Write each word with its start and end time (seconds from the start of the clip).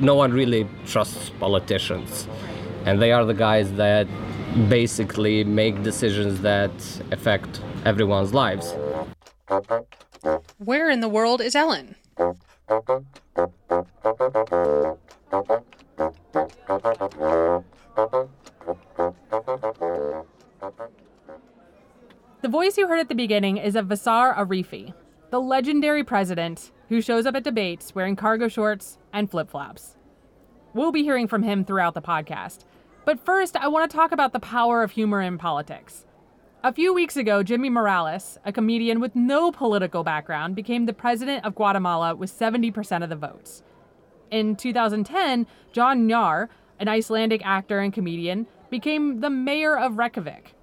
no 0.00 0.14
one 0.14 0.32
really 0.32 0.66
trusts 0.86 1.30
politicians. 1.38 2.26
And 2.86 3.00
they 3.00 3.12
are 3.12 3.24
the 3.24 3.34
guys 3.34 3.72
that 3.74 4.06
basically 4.68 5.44
make 5.44 5.82
decisions 5.82 6.40
that 6.40 6.72
affect 7.12 7.60
everyone's 7.84 8.32
lives. 8.34 8.74
Where 10.58 10.90
in 10.90 11.00
the 11.00 11.08
world 11.08 11.40
is 11.40 11.54
Ellen? 11.54 11.94
The 22.42 22.48
voice 22.48 22.78
you 22.78 22.88
heard 22.88 23.00
at 23.00 23.08
the 23.08 23.14
beginning 23.14 23.58
is 23.58 23.76
of 23.76 23.86
Visar 23.86 24.34
Arifi, 24.34 24.94
the 25.30 25.40
legendary 25.40 26.02
president 26.02 26.72
who 26.88 27.00
shows 27.00 27.24
up 27.24 27.36
at 27.36 27.44
debates 27.44 27.94
wearing 27.94 28.16
cargo 28.16 28.48
shorts 28.48 28.98
and 29.12 29.30
flip 29.30 29.48
flops. 29.48 29.96
We'll 30.74 30.90
be 30.90 31.04
hearing 31.04 31.28
from 31.28 31.44
him 31.44 31.64
throughout 31.64 31.94
the 31.94 32.02
podcast. 32.02 32.64
But 33.04 33.24
first, 33.24 33.56
I 33.56 33.68
want 33.68 33.88
to 33.88 33.96
talk 33.96 34.10
about 34.10 34.32
the 34.32 34.40
power 34.40 34.82
of 34.82 34.90
humor 34.90 35.20
in 35.20 35.38
politics. 35.38 36.04
A 36.64 36.72
few 36.72 36.92
weeks 36.92 37.16
ago, 37.16 37.42
Jimmy 37.42 37.70
Morales, 37.70 38.38
a 38.44 38.52
comedian 38.52 39.00
with 39.00 39.14
no 39.14 39.52
political 39.52 40.02
background, 40.02 40.56
became 40.56 40.86
the 40.86 40.92
president 40.92 41.44
of 41.44 41.54
Guatemala 41.54 42.14
with 42.14 42.36
70% 42.36 43.02
of 43.02 43.08
the 43.08 43.16
votes. 43.16 43.62
In 44.30 44.56
2010, 44.56 45.46
Jon 45.72 46.08
Gnarr, 46.08 46.48
an 46.78 46.88
Icelandic 46.88 47.44
actor 47.44 47.78
and 47.78 47.92
comedian, 47.92 48.46
became 48.68 49.20
the 49.20 49.30
mayor 49.30 49.78
of 49.78 49.96
Reykjavik. 49.96 50.54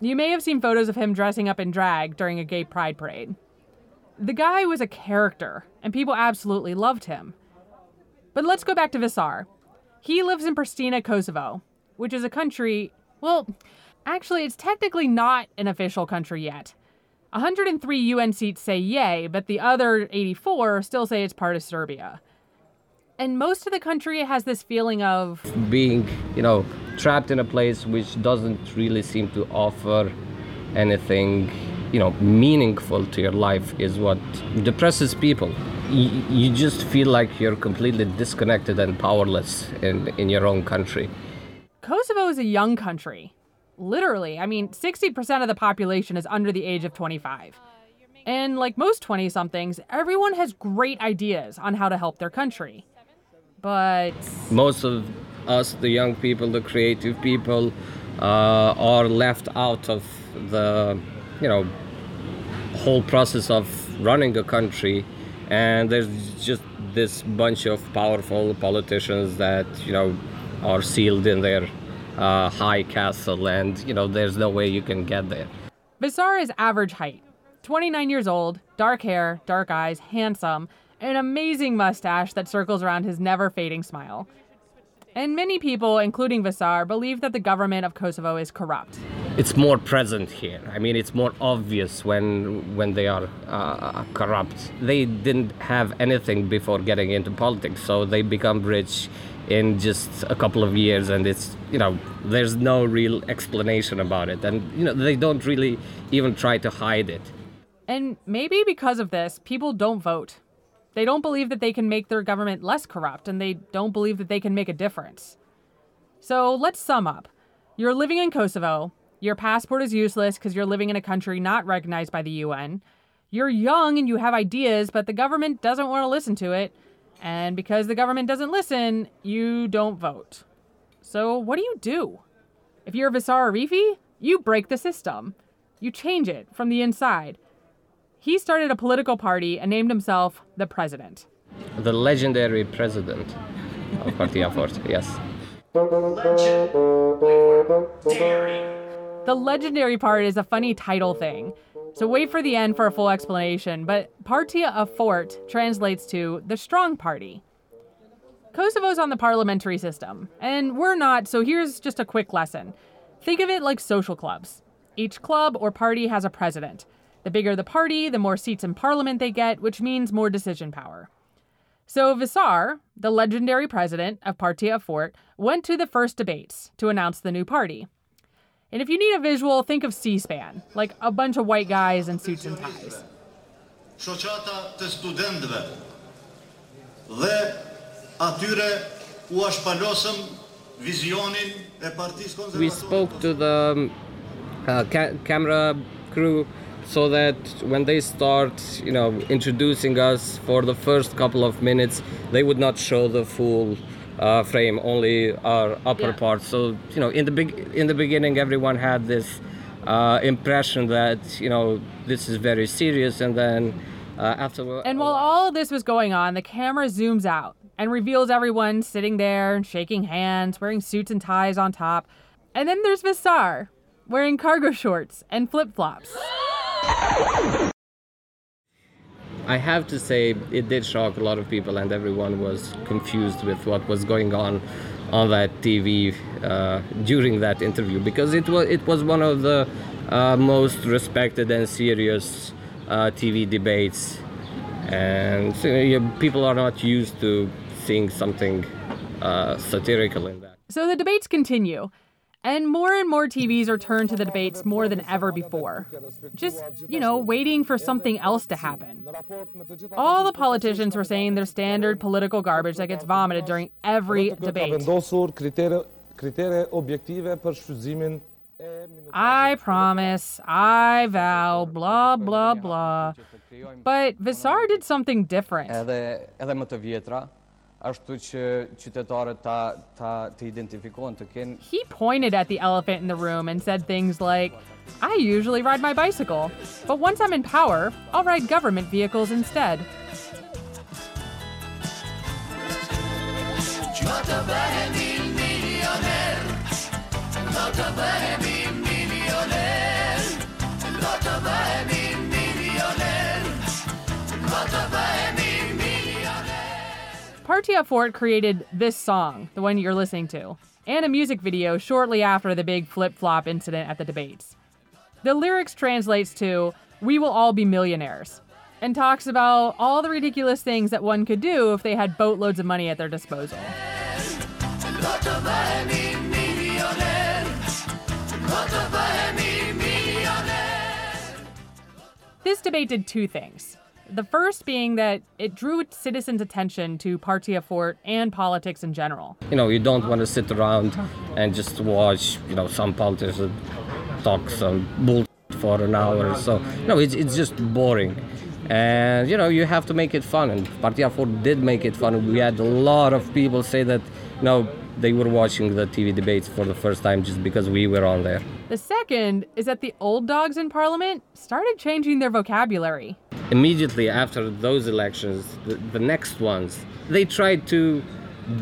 You 0.00 0.16
may 0.16 0.30
have 0.30 0.42
seen 0.42 0.60
photos 0.60 0.88
of 0.88 0.96
him 0.96 1.14
dressing 1.14 1.48
up 1.48 1.60
in 1.60 1.70
drag 1.70 2.16
during 2.16 2.38
a 2.38 2.44
gay 2.44 2.64
pride 2.64 2.96
parade. 2.96 3.34
The 4.18 4.32
guy 4.32 4.64
was 4.64 4.80
a 4.80 4.86
character, 4.86 5.64
and 5.82 5.92
people 5.92 6.14
absolutely 6.14 6.74
loved 6.74 7.04
him. 7.04 7.34
But 8.32 8.44
let's 8.44 8.64
go 8.64 8.74
back 8.74 8.92
to 8.92 8.98
Visar. 8.98 9.46
He 10.00 10.22
lives 10.22 10.44
in 10.44 10.54
Pristina, 10.54 11.02
Kosovo, 11.02 11.62
which 11.96 12.12
is 12.12 12.24
a 12.24 12.30
country, 12.30 12.92
well, 13.20 13.46
actually, 14.06 14.44
it's 14.44 14.56
technically 14.56 15.08
not 15.08 15.48
an 15.56 15.66
official 15.66 16.06
country 16.06 16.42
yet. 16.42 16.74
103 17.30 17.98
UN 17.98 18.32
seats 18.32 18.60
say 18.60 18.78
yay, 18.78 19.26
but 19.26 19.46
the 19.46 19.58
other 19.58 20.08
84 20.12 20.82
still 20.82 21.06
say 21.06 21.24
it's 21.24 21.32
part 21.32 21.56
of 21.56 21.62
Serbia. 21.62 22.20
And 23.18 23.38
most 23.38 23.66
of 23.66 23.72
the 23.72 23.80
country 23.80 24.22
has 24.24 24.44
this 24.44 24.62
feeling 24.62 25.02
of 25.02 25.40
being, 25.70 26.08
you 26.36 26.42
know, 26.42 26.64
trapped 26.96 27.30
in 27.30 27.40
a 27.40 27.44
place 27.44 27.86
which 27.86 28.20
doesn't 28.22 28.76
really 28.76 29.02
seem 29.02 29.30
to 29.30 29.46
offer 29.46 30.12
anything, 30.76 31.50
you 31.94 32.00
know, 32.00 32.10
meaningful 32.20 33.06
to 33.06 33.20
your 33.20 33.30
life 33.30 33.72
is 33.78 34.00
what 34.00 34.18
depresses 34.64 35.14
people. 35.14 35.54
You, 35.90 36.08
you 36.28 36.52
just 36.52 36.82
feel 36.88 37.06
like 37.06 37.38
you're 37.38 37.54
completely 37.54 38.04
disconnected 38.04 38.80
and 38.80 38.98
powerless 38.98 39.70
in, 39.80 40.08
in 40.18 40.28
your 40.28 40.44
own 40.44 40.64
country. 40.64 41.08
Kosovo 41.82 42.26
is 42.26 42.38
a 42.38 42.44
young 42.44 42.74
country. 42.74 43.32
Literally, 43.78 44.40
I 44.40 44.46
mean, 44.46 44.70
60% 44.70 45.42
of 45.42 45.46
the 45.46 45.54
population 45.54 46.16
is 46.16 46.26
under 46.28 46.50
the 46.50 46.64
age 46.64 46.84
of 46.84 46.94
25. 46.94 47.60
And 48.26 48.58
like 48.58 48.76
most 48.76 49.00
20 49.02 49.28
somethings, 49.28 49.78
everyone 49.88 50.34
has 50.34 50.52
great 50.52 51.00
ideas 51.00 51.60
on 51.60 51.74
how 51.74 51.88
to 51.88 51.96
help 51.96 52.18
their 52.18 52.30
country. 52.30 52.86
But 53.60 54.14
most 54.50 54.82
of 54.82 55.04
us, 55.46 55.74
the 55.74 55.90
young 55.90 56.16
people, 56.16 56.48
the 56.48 56.60
creative 56.60 57.20
people, 57.20 57.72
uh, 58.18 58.74
are 58.76 59.06
left 59.08 59.46
out 59.54 59.88
of 59.88 60.02
the, 60.50 60.98
you 61.40 61.46
know, 61.46 61.64
whole 62.78 63.02
process 63.02 63.50
of 63.50 63.66
running 64.00 64.36
a 64.36 64.44
country. 64.44 65.04
And 65.50 65.90
there's 65.90 66.08
just 66.44 66.62
this 66.94 67.22
bunch 67.22 67.66
of 67.66 67.80
powerful 67.92 68.54
politicians 68.54 69.36
that, 69.36 69.66
you 69.86 69.92
know, 69.92 70.16
are 70.62 70.82
sealed 70.82 71.26
in 71.26 71.40
their 71.42 71.68
uh, 72.16 72.48
high 72.50 72.82
castle, 72.82 73.48
and 73.48 73.78
you 73.86 73.94
know 73.94 74.06
there's 74.06 74.36
no 74.36 74.48
way 74.48 74.66
you 74.66 74.82
can 74.82 75.04
get 75.04 75.28
there. 75.28 75.48
Visar 76.00 76.40
is 76.40 76.50
average 76.58 76.92
height, 76.92 77.22
29 77.62 78.10
years 78.10 78.28
old, 78.28 78.60
dark 78.76 79.02
hair, 79.02 79.40
dark 79.46 79.70
eyes, 79.70 79.98
handsome, 79.98 80.68
an 81.00 81.16
amazing 81.16 81.76
mustache 81.76 82.32
that 82.34 82.48
circles 82.48 82.82
around 82.82 83.04
his 83.04 83.20
never 83.20 83.50
fading 83.50 83.82
smile. 83.82 84.28
And 85.14 85.36
many 85.36 85.58
people, 85.58 85.98
including 85.98 86.42
Visar, 86.42 86.86
believe 86.86 87.20
that 87.20 87.32
the 87.32 87.38
government 87.38 87.84
of 87.84 87.94
Kosovo 87.94 88.36
is 88.36 88.50
corrupt. 88.50 88.98
It's 89.36 89.56
more 89.56 89.78
present 89.78 90.30
here. 90.30 90.60
I 90.72 90.78
mean, 90.78 90.94
it's 90.94 91.12
more 91.12 91.32
obvious 91.40 92.04
when 92.04 92.76
when 92.76 92.94
they 92.94 93.08
are 93.08 93.28
uh, 93.48 94.04
corrupt. 94.14 94.70
They 94.80 95.06
didn't 95.06 95.50
have 95.58 95.92
anything 95.98 96.48
before 96.48 96.78
getting 96.78 97.10
into 97.10 97.32
politics, 97.32 97.82
so 97.82 98.04
they 98.04 98.22
become 98.22 98.62
rich 98.62 99.08
in 99.48 99.80
just 99.80 100.22
a 100.30 100.36
couple 100.36 100.62
of 100.62 100.76
years 100.76 101.08
and 101.08 101.26
it's 101.26 101.56
you 101.72 101.78
know 101.78 101.98
there's 102.24 102.54
no 102.54 102.84
real 102.84 103.28
explanation 103.28 103.98
about 103.98 104.28
it. 104.28 104.44
And 104.44 104.62
you 104.78 104.84
know 104.84 104.94
they 104.94 105.16
don't 105.16 105.44
really 105.44 105.80
even 106.12 106.36
try 106.36 106.58
to 106.58 106.70
hide 106.70 107.10
it. 107.10 107.32
And 107.88 108.16
maybe 108.26 108.62
because 108.64 109.00
of 109.00 109.10
this 109.10 109.40
people 109.42 109.72
don't 109.72 110.00
vote. 110.00 110.36
They 110.94 111.04
don't 111.04 111.22
believe 111.22 111.48
that 111.48 111.58
they 111.58 111.72
can 111.72 111.88
make 111.88 112.06
their 112.06 112.22
government 112.22 112.62
less 112.62 112.86
corrupt 112.86 113.26
and 113.26 113.40
they 113.40 113.54
don't 113.54 113.92
believe 113.92 114.18
that 114.18 114.28
they 114.28 114.38
can 114.38 114.54
make 114.54 114.68
a 114.68 114.72
difference. 114.72 115.38
So 116.20 116.54
let's 116.54 116.78
sum 116.78 117.08
up. 117.08 117.26
You're 117.76 117.94
living 117.94 118.18
in 118.18 118.30
kosovo 118.30 118.92
your 119.24 119.34
passport 119.34 119.82
is 119.82 119.94
useless 119.94 120.36
because 120.36 120.54
you're 120.54 120.66
living 120.66 120.90
in 120.90 120.96
a 120.96 121.00
country 121.00 121.40
not 121.40 121.64
recognized 121.66 122.12
by 122.12 122.22
the 122.22 122.30
un 122.30 122.82
you're 123.30 123.48
young 123.48 123.98
and 123.98 124.06
you 124.06 124.16
have 124.16 124.34
ideas 124.34 124.90
but 124.90 125.06
the 125.06 125.12
government 125.12 125.62
doesn't 125.62 125.88
want 125.88 126.02
to 126.02 126.08
listen 126.08 126.34
to 126.34 126.52
it 126.52 126.74
and 127.24 127.56
because 127.56 127.86
the 127.86 127.94
government 127.94 128.28
doesn't 128.28 128.52
listen, 128.52 129.08
you 129.22 129.66
don't 129.68 129.98
vote. 129.98 130.42
So 131.00 131.38
what 131.38 131.56
do 131.56 131.62
you 131.62 131.76
do? 131.80 132.20
If 132.86 132.94
you're 132.94 133.10
Visar 133.10 133.50
Arifi, 133.50 133.96
you 134.20 134.38
break 134.40 134.68
the 134.68 134.76
system. 134.76 135.34
You 135.80 135.90
change 135.90 136.28
it 136.28 136.48
from 136.52 136.68
the 136.68 136.82
inside. 136.82 137.38
He 138.18 138.38
started 138.38 138.70
a 138.70 138.76
political 138.76 139.16
party 139.16 139.58
and 139.58 139.70
named 139.70 139.90
himself 139.90 140.42
the 140.56 140.66
president. 140.66 141.26
The 141.78 141.92
legendary 141.92 142.64
president 142.64 143.34
of 144.04 144.16
Partia 144.16 144.50
Forte, 144.50 144.80
yes. 144.86 145.18
The 149.26 149.34
legendary 149.34 149.96
part 149.96 150.24
is 150.26 150.36
a 150.36 150.44
funny 150.44 150.74
title 150.74 151.14
thing. 151.14 151.54
So 151.94 152.06
wait 152.06 152.30
for 152.30 152.42
the 152.42 152.56
end 152.56 152.76
for 152.76 152.86
a 152.86 152.92
full 152.92 153.08
explanation, 153.08 153.86
but 153.86 154.12
Partia 154.24 154.72
a 154.74 154.84
Fort 154.84 155.38
translates 155.48 156.04
to 156.06 156.42
the 156.46 156.56
strong 156.56 156.96
party. 156.96 157.42
Kosovo's 158.52 158.98
on 158.98 159.08
the 159.08 159.16
parliamentary 159.16 159.78
system, 159.78 160.28
and 160.40 160.76
we're 160.76 160.94
not, 160.94 161.26
so 161.26 161.42
here's 161.42 161.80
just 161.80 161.98
a 161.98 162.04
quick 162.04 162.32
lesson. 162.32 162.74
Think 163.22 163.40
of 163.40 163.48
it 163.48 163.62
like 163.62 163.80
social 163.80 164.14
clubs. 164.14 164.62
Each 164.96 165.22
club 165.22 165.56
or 165.58 165.70
party 165.70 166.08
has 166.08 166.24
a 166.24 166.30
president. 166.30 166.84
The 167.22 167.30
bigger 167.30 167.56
the 167.56 167.64
party, 167.64 168.10
the 168.10 168.18
more 168.18 168.36
seats 168.36 168.62
in 168.62 168.74
parliament 168.74 169.20
they 169.20 169.30
get, 169.30 169.60
which 169.60 169.80
means 169.80 170.12
more 170.12 170.28
decision 170.28 170.70
power. 170.70 171.08
So 171.86 172.14
Visar, 172.14 172.80
the 172.96 173.10
legendary 173.10 173.68
president 173.68 174.18
of 174.22 174.36
Partia 174.36 174.74
of 174.74 174.82
Fort, 174.82 175.14
went 175.38 175.64
to 175.64 175.76
the 175.76 175.86
first 175.86 176.16
debates 176.16 176.70
to 176.76 176.90
announce 176.90 177.20
the 177.20 177.32
new 177.32 177.44
party. 177.44 177.86
And 178.74 178.82
if 178.82 178.88
you 178.88 178.98
need 178.98 179.14
a 179.14 179.20
visual, 179.20 179.62
think 179.62 179.84
of 179.84 179.94
C 179.94 180.18
SPAN, 180.18 180.60
like 180.74 180.96
a 181.00 181.12
bunch 181.12 181.36
of 181.36 181.46
white 181.46 181.68
guys 181.68 182.08
in 182.08 182.18
suits 182.18 182.44
and 182.44 182.58
ties. 182.58 183.04
We 192.58 192.68
spoke 192.68 193.20
to 193.20 193.32
the 193.32 193.90
uh, 194.66 194.84
ca- 194.90 195.12
camera 195.24 195.76
crew 196.10 196.44
so 196.84 197.08
that 197.10 197.36
when 197.62 197.84
they 197.84 198.00
start, 198.00 198.82
you 198.84 198.90
know, 198.90 199.12
introducing 199.28 200.00
us 200.00 200.38
for 200.38 200.62
the 200.62 200.74
first 200.74 201.16
couple 201.16 201.44
of 201.44 201.62
minutes, 201.62 202.02
they 202.32 202.42
would 202.42 202.58
not 202.58 202.76
show 202.76 203.06
the 203.06 203.24
full 203.24 203.78
uh, 204.24 204.42
frame, 204.42 204.80
only 204.82 205.36
our 205.36 205.78
upper 205.84 206.10
yeah. 206.10 206.12
part. 206.12 206.40
So 206.40 206.76
you 206.94 207.00
know, 207.00 207.10
in 207.10 207.26
the 207.26 207.30
big 207.30 207.50
in 207.74 207.86
the 207.86 207.94
beginning, 207.94 208.38
everyone 208.38 208.76
had 208.76 209.06
this 209.06 209.40
uh, 209.86 210.18
impression 210.22 210.86
that 210.86 211.40
you 211.40 211.50
know 211.50 211.80
this 212.06 212.28
is 212.28 212.36
very 212.38 212.66
serious, 212.66 213.20
and 213.20 213.34
then 213.34 213.78
uh, 214.18 214.44
after. 214.46 214.80
And 214.80 214.98
while 214.98 215.12
all 215.12 215.48
of 215.48 215.54
this 215.54 215.70
was 215.70 215.82
going 215.82 216.14
on, 216.14 216.32
the 216.32 216.42
camera 216.42 216.86
zooms 216.86 217.26
out 217.26 217.54
and 217.76 217.90
reveals 217.92 218.30
everyone 218.30 218.82
sitting 218.82 219.18
there 219.18 219.54
and 219.54 219.66
shaking 219.66 220.04
hands, 220.04 220.58
wearing 220.60 220.80
suits 220.80 221.10
and 221.10 221.20
ties 221.20 221.58
on 221.58 221.70
top. 221.72 222.06
And 222.54 222.66
then 222.68 222.82
there's 222.82 223.02
Visar, 223.02 223.68
wearing 224.08 224.38
cargo 224.38 224.70
shorts 224.70 225.24
and 225.28 225.50
flip 225.50 225.74
flops. 225.74 226.16
I 229.46 229.58
have 229.58 229.86
to 229.88 229.98
say 229.98 230.34
it 230.50 230.68
did 230.68 230.86
shock 230.86 231.16
a 231.16 231.20
lot 231.20 231.38
of 231.38 231.48
people, 231.48 231.76
and 231.76 231.92
everyone 231.92 232.40
was 232.40 232.74
confused 232.86 233.44
with 233.44 233.66
what 233.66 233.86
was 233.88 234.04
going 234.04 234.32
on 234.34 234.62
on 235.12 235.30
that 235.30 235.50
TV 235.60 236.14
uh, 236.42 236.80
during 237.04 237.40
that 237.40 237.60
interview 237.60 238.00
because 238.00 238.32
it 238.32 238.48
was 238.48 238.68
it 238.68 238.86
was 238.86 239.04
one 239.04 239.22
of 239.22 239.42
the 239.42 239.68
uh, 240.08 240.36
most 240.36 240.78
respected 240.84 241.50
and 241.50 241.68
serious 241.68 242.52
uh, 242.88 243.10
TV 243.10 243.48
debates, 243.48 244.18
and 244.88 245.54
you 245.64 246.00
know, 246.00 246.10
people 246.18 246.44
are 246.44 246.54
not 246.54 246.82
used 246.82 247.20
to 247.20 247.50
seeing 247.84 248.08
something 248.08 248.64
uh, 249.20 249.58
satirical 249.58 250.26
in 250.26 250.40
that. 250.40 250.56
So 250.70 250.86
the 250.86 250.96
debates 250.96 251.26
continue. 251.26 251.90
And 252.44 252.68
more 252.68 252.92
and 252.92 253.08
more 253.08 253.26
TVs 253.26 253.68
are 253.68 253.78
turned 253.78 254.10
to 254.10 254.16
the 254.16 254.24
debates 254.26 254.64
more 254.66 254.86
than 254.88 255.00
ever 255.08 255.32
before. 255.32 255.88
Just, 256.34 256.62
you 256.86 257.00
know, 257.00 257.16
waiting 257.16 257.64
for 257.64 257.78
something 257.78 258.18
else 258.18 258.46
to 258.48 258.56
happen. 258.56 259.08
All 259.96 260.24
the 260.24 260.32
politicians 260.32 260.94
were 260.94 261.04
saying 261.04 261.34
their 261.34 261.46
standard 261.46 261.98
political 261.98 262.42
garbage 262.42 262.76
that 262.76 262.88
gets 262.88 263.04
vomited 263.04 263.46
during 263.46 263.70
every 263.82 264.30
debate. 264.30 264.72
I 269.12 269.56
promise, 269.56 270.40
I 270.44 271.06
vow, 271.08 271.64
blah, 271.64 272.16
blah, 272.16 272.54
blah. 272.54 273.14
But 273.82 274.22
Visar 274.22 274.68
did 274.68 274.84
something 274.84 275.24
different. 275.24 275.70
He 281.60 281.84
pointed 281.90 282.32
at 282.32 282.48
the 282.48 282.58
elephant 282.58 283.02
in 283.02 283.08
the 283.08 283.16
room 283.16 283.48
and 283.48 283.62
said 283.62 283.86
things 283.86 284.20
like, 284.20 284.54
I 285.02 285.14
usually 285.16 285.60
ride 285.60 285.82
my 285.82 285.92
bicycle, 285.92 286.50
but 286.86 286.98
once 286.98 287.20
I'm 287.20 287.34
in 287.34 287.42
power, 287.42 287.92
I'll 288.12 288.24
ride 288.24 288.48
government 288.48 288.88
vehicles 288.88 289.30
instead. 289.30 289.80
Partia 307.44 307.84
Fort 307.84 308.14
created 308.14 308.66
this 308.72 308.96
song, 308.96 309.50
the 309.54 309.60
one 309.60 309.76
you're 309.76 309.94
listening 309.94 310.26
to, 310.28 310.56
and 310.86 311.04
a 311.04 311.10
music 311.10 311.42
video 311.42 311.76
shortly 311.76 312.22
after 312.22 312.54
the 312.54 312.64
big 312.64 312.88
flip 312.88 313.14
flop 313.14 313.46
incident 313.46 313.90
at 313.90 313.98
the 313.98 314.04
debates. 314.04 314.56
The 315.24 315.34
lyrics 315.34 315.74
translates 315.74 316.32
to 316.34 316.72
We 317.02 317.18
will 317.18 317.28
all 317.28 317.52
be 317.52 317.66
millionaires 317.66 318.40
and 318.80 318.94
talks 318.94 319.26
about 319.26 319.74
all 319.78 320.00
the 320.00 320.08
ridiculous 320.08 320.62
things 320.62 320.90
that 320.90 321.02
one 321.02 321.26
could 321.26 321.42
do 321.42 321.74
if 321.74 321.82
they 321.82 321.94
had 321.94 322.16
boatloads 322.16 322.60
of 322.60 322.64
money 322.64 322.88
at 322.88 322.96
their 322.96 323.10
disposal. 323.10 323.58
This 332.42 332.62
debate 332.62 332.88
did 332.88 333.06
two 333.06 333.28
things. 333.28 333.73
The 334.10 334.24
first 334.24 334.66
being 334.66 334.96
that 334.96 335.22
it 335.38 335.54
drew 335.54 335.82
citizens' 335.90 336.40
attention 336.40 336.98
to 336.98 337.16
Partia 337.18 337.62
Fort 337.62 337.98
and 338.04 338.32
politics 338.32 338.84
in 338.84 338.92
general. 338.92 339.36
You 339.50 339.56
know, 339.56 339.68
you 339.68 339.78
don't 339.78 340.06
want 340.06 340.20
to 340.20 340.26
sit 340.26 340.50
around 340.50 340.98
and 341.36 341.54
just 341.54 341.80
watch, 341.80 342.38
you 342.48 342.54
know, 342.54 342.66
some 342.66 342.92
politicians 342.92 343.52
talk 344.22 344.50
some 344.50 344.86
bull 344.98 345.24
for 345.58 345.80
an 345.80 345.94
hour 345.94 346.30
or 346.30 346.36
so. 346.36 346.58
No, 346.86 346.98
it's, 346.98 347.14
it's 347.14 347.34
just 347.34 347.56
boring. 347.72 348.14
And, 348.68 349.28
you 349.28 349.36
know, 349.36 349.48
you 349.48 349.64
have 349.64 349.86
to 349.86 349.94
make 349.94 350.14
it 350.14 350.24
fun. 350.24 350.50
And 350.50 350.68
Partia 350.82 351.08
Fort 351.10 351.42
did 351.42 351.62
make 351.62 351.84
it 351.84 351.96
fun. 351.96 352.30
We 352.30 352.38
had 352.38 352.58
a 352.58 352.64
lot 352.64 353.12
of 353.12 353.32
people 353.32 353.62
say 353.62 353.84
that, 353.84 354.02
you 354.36 354.42
know, 354.42 354.68
they 354.98 355.12
were 355.12 355.28
watching 355.28 355.74
the 355.74 355.86
TV 355.86 356.14
debates 356.14 356.46
for 356.46 356.64
the 356.64 356.74
first 356.74 357.02
time 357.02 357.22
just 357.24 357.42
because 357.42 357.68
we 357.68 357.86
were 357.86 358.04
on 358.04 358.22
there. 358.22 358.42
The 358.68 358.78
second 358.78 359.44
is 359.56 359.66
that 359.66 359.82
the 359.82 359.92
old 360.00 360.26
dogs 360.26 360.56
in 360.56 360.70
Parliament 360.70 361.22
started 361.34 361.74
changing 361.76 362.18
their 362.18 362.30
vocabulary. 362.30 363.16
Immediately 363.50 364.08
after 364.08 364.48
those 364.48 364.86
elections, 364.86 365.44
the, 365.66 365.74
the 365.92 365.98
next 365.98 366.40
ones, 366.40 366.78
they 367.10 367.26
tried 367.26 367.66
to 367.68 368.02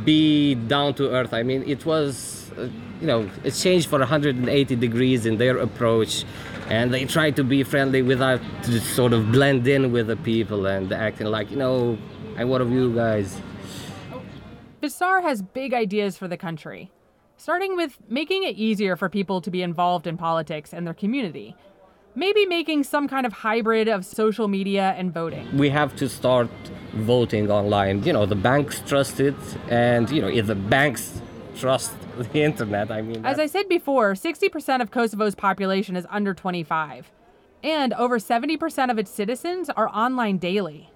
be 0.05 0.57
down 0.57 0.95
to 0.95 1.09
earth. 1.11 1.33
I 1.33 1.45
mean, 1.45 1.63
it 1.69 1.87
was, 1.87 2.51
uh, 2.59 2.63
you 3.01 3.07
know, 3.07 3.31
a 3.45 3.53
change 3.53 3.87
for 3.87 4.01
180 4.01 4.75
degrees 4.75 5.25
in 5.25 5.37
their 5.39 5.59
approach. 5.59 6.25
And 6.69 6.93
they 6.93 7.05
tried 7.05 7.37
to 7.37 7.45
be 7.45 7.63
friendly 7.63 8.03
without 8.03 8.41
to 8.65 8.81
sort 8.81 9.13
of 9.13 9.31
blend 9.31 9.69
in 9.69 9.93
with 9.93 10.09
the 10.09 10.17
people 10.17 10.67
and 10.67 10.93
acting 10.93 11.29
like, 11.29 11.51
you 11.51 11.57
know, 11.57 11.97
I'm 12.37 12.49
one 12.49 12.61
of 12.61 12.73
you 12.73 12.93
guys. 12.93 13.41
Visar 14.83 15.23
has 15.23 15.43
big 15.43 15.73
ideas 15.73 16.17
for 16.17 16.27
the 16.27 16.37
country, 16.37 16.91
starting 17.43 17.75
with 17.75 17.99
making 18.09 18.45
it 18.45 18.55
easier 18.55 18.95
for 18.95 19.09
people 19.09 19.41
to 19.41 19.51
be 19.51 19.63
involved 19.63 20.07
in 20.07 20.17
politics 20.17 20.73
and 20.73 20.87
their 20.87 20.95
community. 20.95 21.57
Maybe 22.15 22.47
making 22.47 22.85
some 22.85 23.09
kind 23.09 23.27
of 23.27 23.33
hybrid 23.33 23.89
of 23.89 24.05
social 24.05 24.47
media 24.47 24.95
and 24.97 25.13
voting. 25.13 25.49
We 25.57 25.69
have 25.71 25.97
to 25.97 26.09
start 26.09 26.51
voting 26.93 27.51
online. 27.51 28.05
You 28.05 28.13
know, 28.13 28.27
the 28.27 28.37
banks 28.37 28.81
trust 28.87 29.19
it, 29.19 29.35
and, 29.69 30.09
you 30.09 30.23
know, 30.23 30.29
if 30.29 30.47
the 30.47 30.55
banks 30.55 31.21
trust 31.57 31.91
the 32.33 32.43
internet, 32.43 32.93
I 32.93 33.03
mean. 33.03 33.27
As 33.27 33.41
I 33.41 33.47
said 33.47 33.69
before, 33.69 34.13
60% 34.13 34.81
of 34.81 34.93
Kosovo's 34.93 35.35
population 35.35 35.97
is 35.97 36.07
under 36.11 36.35
25, 36.35 37.11
and 37.65 37.93
over 37.95 38.21
70% 38.21 38.89
of 38.89 38.99
its 38.99 39.11
citizens 39.11 39.69
are 39.71 39.89
online 39.89 40.39
daily. 40.39 40.91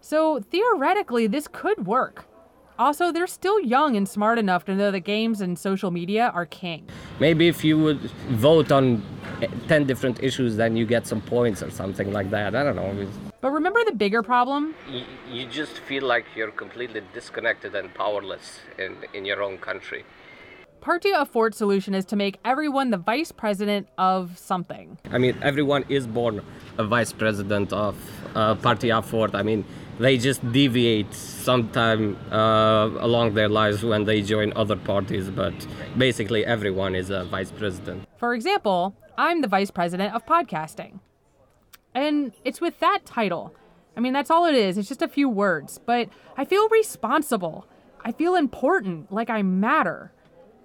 So 0.00 0.40
theoretically, 0.40 1.26
this 1.26 1.48
could 1.52 1.86
work. 1.86 2.24
Also, 2.82 3.12
they're 3.12 3.28
still 3.28 3.60
young 3.60 3.94
and 3.94 4.08
smart 4.08 4.40
enough 4.40 4.64
to 4.64 4.74
know 4.74 4.90
that 4.90 5.04
games 5.16 5.40
and 5.40 5.56
social 5.56 5.92
media 5.92 6.32
are 6.34 6.44
king. 6.44 6.84
Maybe 7.20 7.46
if 7.46 7.62
you 7.62 7.78
would 7.78 8.00
vote 8.46 8.72
on 8.72 9.00
10 9.68 9.86
different 9.86 10.20
issues, 10.20 10.56
then 10.56 10.74
you 10.74 10.84
get 10.84 11.06
some 11.06 11.20
points 11.20 11.62
or 11.62 11.70
something 11.70 12.12
like 12.12 12.30
that. 12.30 12.56
I 12.56 12.64
don't 12.64 12.74
know. 12.74 13.06
But 13.40 13.52
remember 13.52 13.84
the 13.84 13.92
bigger 13.92 14.20
problem? 14.24 14.74
You, 14.90 15.04
you 15.30 15.46
just 15.46 15.78
feel 15.78 16.02
like 16.02 16.26
you're 16.34 16.50
completely 16.50 17.02
disconnected 17.14 17.76
and 17.76 17.94
powerless 17.94 18.58
in, 18.76 18.96
in 19.14 19.24
your 19.24 19.44
own 19.44 19.58
country. 19.58 20.04
Partia 20.82 21.24
Fort 21.24 21.54
solution 21.54 21.94
is 21.94 22.04
to 22.06 22.16
make 22.16 22.38
everyone 22.44 22.90
the 22.90 22.96
vice 22.96 23.30
president 23.30 23.86
of 23.98 24.36
something. 24.36 24.98
I 25.12 25.18
mean, 25.18 25.38
everyone 25.40 25.84
is 25.88 26.08
born 26.08 26.42
a 26.76 26.82
vice 26.82 27.12
president 27.12 27.72
of 27.72 27.94
uh, 28.34 28.56
Partia 28.56 29.00
Fort. 29.00 29.32
I 29.36 29.44
mean, 29.44 29.64
they 30.00 30.18
just 30.18 30.40
deviate 30.50 31.14
sometime 31.14 32.16
uh, 32.32 32.90
along 32.98 33.34
their 33.34 33.48
lives 33.48 33.84
when 33.84 34.06
they 34.06 34.22
join 34.22 34.52
other 34.56 34.74
parties, 34.74 35.30
but 35.30 35.54
basically 35.96 36.44
everyone 36.44 36.96
is 36.96 37.10
a 37.10 37.26
vice 37.26 37.52
president. 37.52 38.04
For 38.16 38.34
example, 38.34 38.96
I'm 39.16 39.40
the 39.40 39.48
vice 39.48 39.70
president 39.70 40.12
of 40.12 40.26
podcasting. 40.26 40.98
And 41.94 42.32
it's 42.44 42.60
with 42.60 42.80
that 42.80 43.06
title. 43.06 43.54
I 43.96 44.00
mean, 44.00 44.12
that's 44.12 44.32
all 44.32 44.46
it 44.46 44.56
is. 44.56 44.76
It's 44.76 44.88
just 44.88 45.02
a 45.02 45.06
few 45.06 45.28
words, 45.28 45.78
but 45.86 46.08
I 46.36 46.44
feel 46.44 46.68
responsible. 46.70 47.68
I 48.04 48.10
feel 48.10 48.34
important, 48.34 49.12
like 49.12 49.30
I 49.30 49.42
matter. 49.42 50.10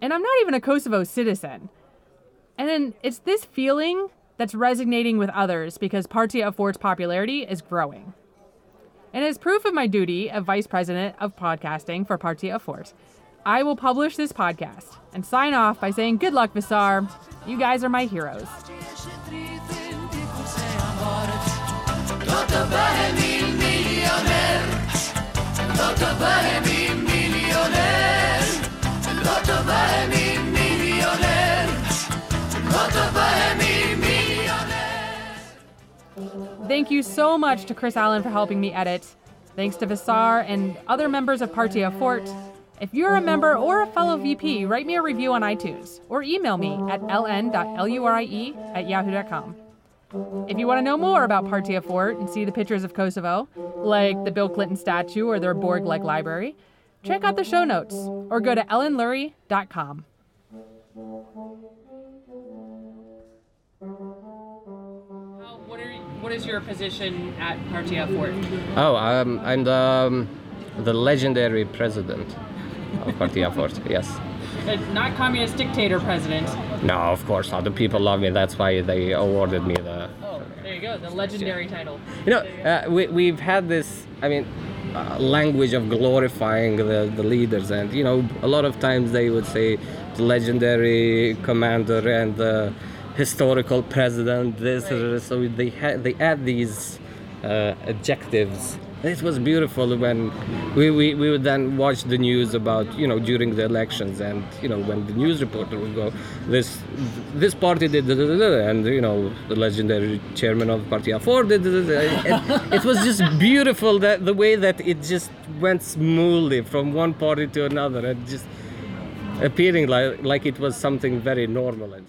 And 0.02 0.14
I'm 0.14 0.22
not 0.22 0.38
even 0.42 0.54
a 0.54 0.62
Kosovo 0.62 1.04
citizen. 1.04 1.70
And 2.58 2.70
then 2.70 2.94
it's 3.04 3.20
this 3.20 3.46
feeling 3.46 4.08
that's 4.38 4.56
resonating 4.56 5.18
with 5.18 5.30
others 5.32 5.78
because 5.78 6.08
Partia 6.08 6.48
of 6.48 6.56
Fort's 6.56 6.78
popularity 6.78 7.44
is 7.44 7.62
growing. 7.62 8.14
And 9.14 9.26
as 9.26 9.38
proof 9.38 9.66
of 9.66 9.74
my 9.74 9.88
duty 9.88 10.30
of 10.30 10.46
vice 10.46 10.68
president 10.68 11.16
of 11.20 11.36
podcasting 11.36 12.06
for 12.06 12.18
Partia 12.18 12.60
Fort, 12.60 12.94
I 13.46 13.64
will 13.64 13.76
publish 13.76 14.16
this 14.16 14.34
podcast 14.34 14.98
and 15.14 15.26
sign 15.26 15.54
off 15.54 15.80
by 15.80 15.92
saying 15.92 16.18
good 16.18 16.34
luck, 16.34 16.54
Visar. 16.54 17.10
You 17.48 17.58
guys 17.58 17.84
are 17.84 17.90
my 17.90 18.06
heroes. 18.06 18.48
Thank 36.68 36.92
you 36.92 37.04
so 37.04 37.38
much 37.38 37.66
to 37.66 37.74
Chris 37.74 37.98
Allen 37.98 38.24
for 38.24 38.30
helping 38.30 38.60
me 38.60 38.74
edit. 38.74 39.06
Thanks 39.56 39.76
to 39.78 39.88
Visar 39.88 40.46
and 40.48 40.78
other 40.88 41.10
members 41.10 41.42
of 41.42 41.52
Partia 41.52 41.92
Fort. 41.92 42.30
If 42.80 42.94
you're 42.94 43.16
a 43.16 43.22
member 43.22 43.58
or 43.58 43.82
a 43.82 43.88
fellow 43.88 44.18
VP, 44.18 44.66
write 44.66 44.86
me 44.86 44.96
a 44.96 45.02
review 45.02 45.34
on 45.34 45.42
iTunes 45.42 46.00
or 46.10 46.22
email 46.22 46.58
me 46.58 46.74
at 46.92 47.02
ln.lurie 47.02 48.56
at 48.76 48.88
yahoo.com. 48.88 49.56
If 50.48 50.58
you 50.58 50.68
want 50.68 50.78
to 50.78 50.84
know 50.84 50.96
more 50.96 51.24
about 51.24 51.50
Partia 51.50 51.82
Fort 51.82 52.18
and 52.18 52.30
see 52.30 52.46
the 52.46 52.52
pictures 52.52 52.84
of 52.84 52.94
Kosovo, 52.94 53.48
like 53.78 54.24
the 54.26 54.32
Bill 54.32 54.48
Clinton 54.48 54.78
statue 54.78 55.28
or 55.28 55.40
their 55.40 55.54
Borg 55.54 55.86
like 55.86 56.04
library, 56.04 56.56
check 57.04 57.24
out 57.24 57.36
the 57.36 57.44
show 57.44 57.64
notes 57.64 57.96
or 57.96 58.40
go 58.40 58.54
to 58.56 58.62
lnlurie.com. 58.64 60.06
What, 66.22 66.32
is 66.32 66.46
your 66.46 66.62
position 66.62 67.34
at 67.40 67.58
Partia 67.70 68.08
Fort? 68.08 68.34
Oh, 68.76 68.96
I'm, 68.96 69.40
I'm 69.42 69.64
the, 69.64 69.72
um, 69.72 70.28
the 70.80 70.94
legendary 70.94 71.66
president 71.66 72.36
of 73.06 73.18
Partia 73.18 73.52
Fort, 73.56 73.80
yes. 73.88 74.10
Uh, 74.68 74.76
not 74.94 75.16
communist 75.16 75.56
dictator 75.58 76.00
president. 76.00 76.48
No, 76.84 76.96
of 76.96 77.26
course 77.26 77.52
not. 77.52 77.64
The 77.64 77.72
people 77.72 78.00
love 78.00 78.20
me. 78.20 78.30
That's 78.32 78.58
why 78.58 78.82
they 78.82 79.12
awarded 79.14 79.66
me 79.66 79.76
the. 79.76 80.10
Oh, 80.24 80.42
there 80.64 80.74
you 80.74 80.82
go, 80.82 80.98
the 80.98 81.10
legendary 81.10 81.68
title. 81.68 82.00
You 82.26 82.32
know, 82.32 82.40
uh, 82.40 82.90
we, 82.90 83.08
we've 83.08 83.40
had 83.40 83.70
this. 83.70 84.06
I 84.22 84.30
mean, 84.30 84.46
uh, 84.94 85.18
language 85.20 85.74
of 85.74 85.90
glorifying 85.90 86.78
the, 86.78 87.12
the 87.16 87.24
leaders. 87.24 87.72
And, 87.72 87.94
you 87.94 88.04
know, 88.04 88.28
a 88.42 88.48
lot 88.48 88.66
of 88.66 88.80
times 88.80 89.12
they 89.12 89.30
would 89.30 89.46
say 89.46 89.78
the 90.16 90.24
legendary 90.24 91.38
commander 91.44 92.10
and 92.10 92.36
the 92.36 92.74
historical 93.18 93.84
president, 93.84 94.58
this, 94.58 94.84
right. 94.92 95.22
so 95.22 95.48
they, 95.48 95.70
ha- 95.70 95.98
they 95.98 96.14
add 96.16 96.46
these 96.46 97.00
uh, 97.44 97.74
adjectives 97.86 98.78
it 99.04 99.22
was 99.22 99.38
beautiful 99.38 99.96
when 99.96 100.32
we, 100.76 100.90
we, 100.90 101.14
we 101.14 101.30
would 101.30 101.44
then 101.44 101.78
watch 101.78 102.04
the 102.04 102.18
news 102.18 102.56
about 102.56 102.92
you 102.98 103.08
know 103.08 103.20
during 103.20 103.56
the 103.56 103.64
elections 103.64 104.20
and 104.20 104.44
you 104.62 104.68
know 104.68 104.80
when 104.80 105.06
the 105.06 105.14
news 105.14 105.40
reporter 105.40 105.78
would 105.78 105.94
go 105.94 106.12
this 106.48 106.80
this 107.36 107.54
party 107.54 107.88
did 107.88 108.10
and 108.10 108.86
you 108.88 109.00
know 109.00 109.32
the 109.50 109.56
legendary 109.56 110.20
chairman 110.34 110.70
of 110.72 110.88
Party 110.90 111.12
A4 111.12 111.48
did 111.48 111.66
it, 111.66 112.74
it 112.74 112.84
was 112.84 112.98
just 113.04 113.22
beautiful 113.38 114.00
that 114.00 114.26
the 114.26 114.34
way 114.34 114.56
that 114.56 114.82
it 114.82 115.04
just 115.04 115.30
went 115.60 115.84
smoothly 115.84 116.62
from 116.62 116.92
one 116.94 117.14
party 117.14 117.46
to 117.46 117.66
another 117.66 118.04
and 118.04 118.28
just 118.28 118.46
appearing 119.44 119.88
like 119.88 120.24
like 120.24 120.48
it 120.48 120.58
was 120.60 120.76
something 120.76 121.20
very 121.20 121.46
normal 121.46 121.94
and 121.94 122.08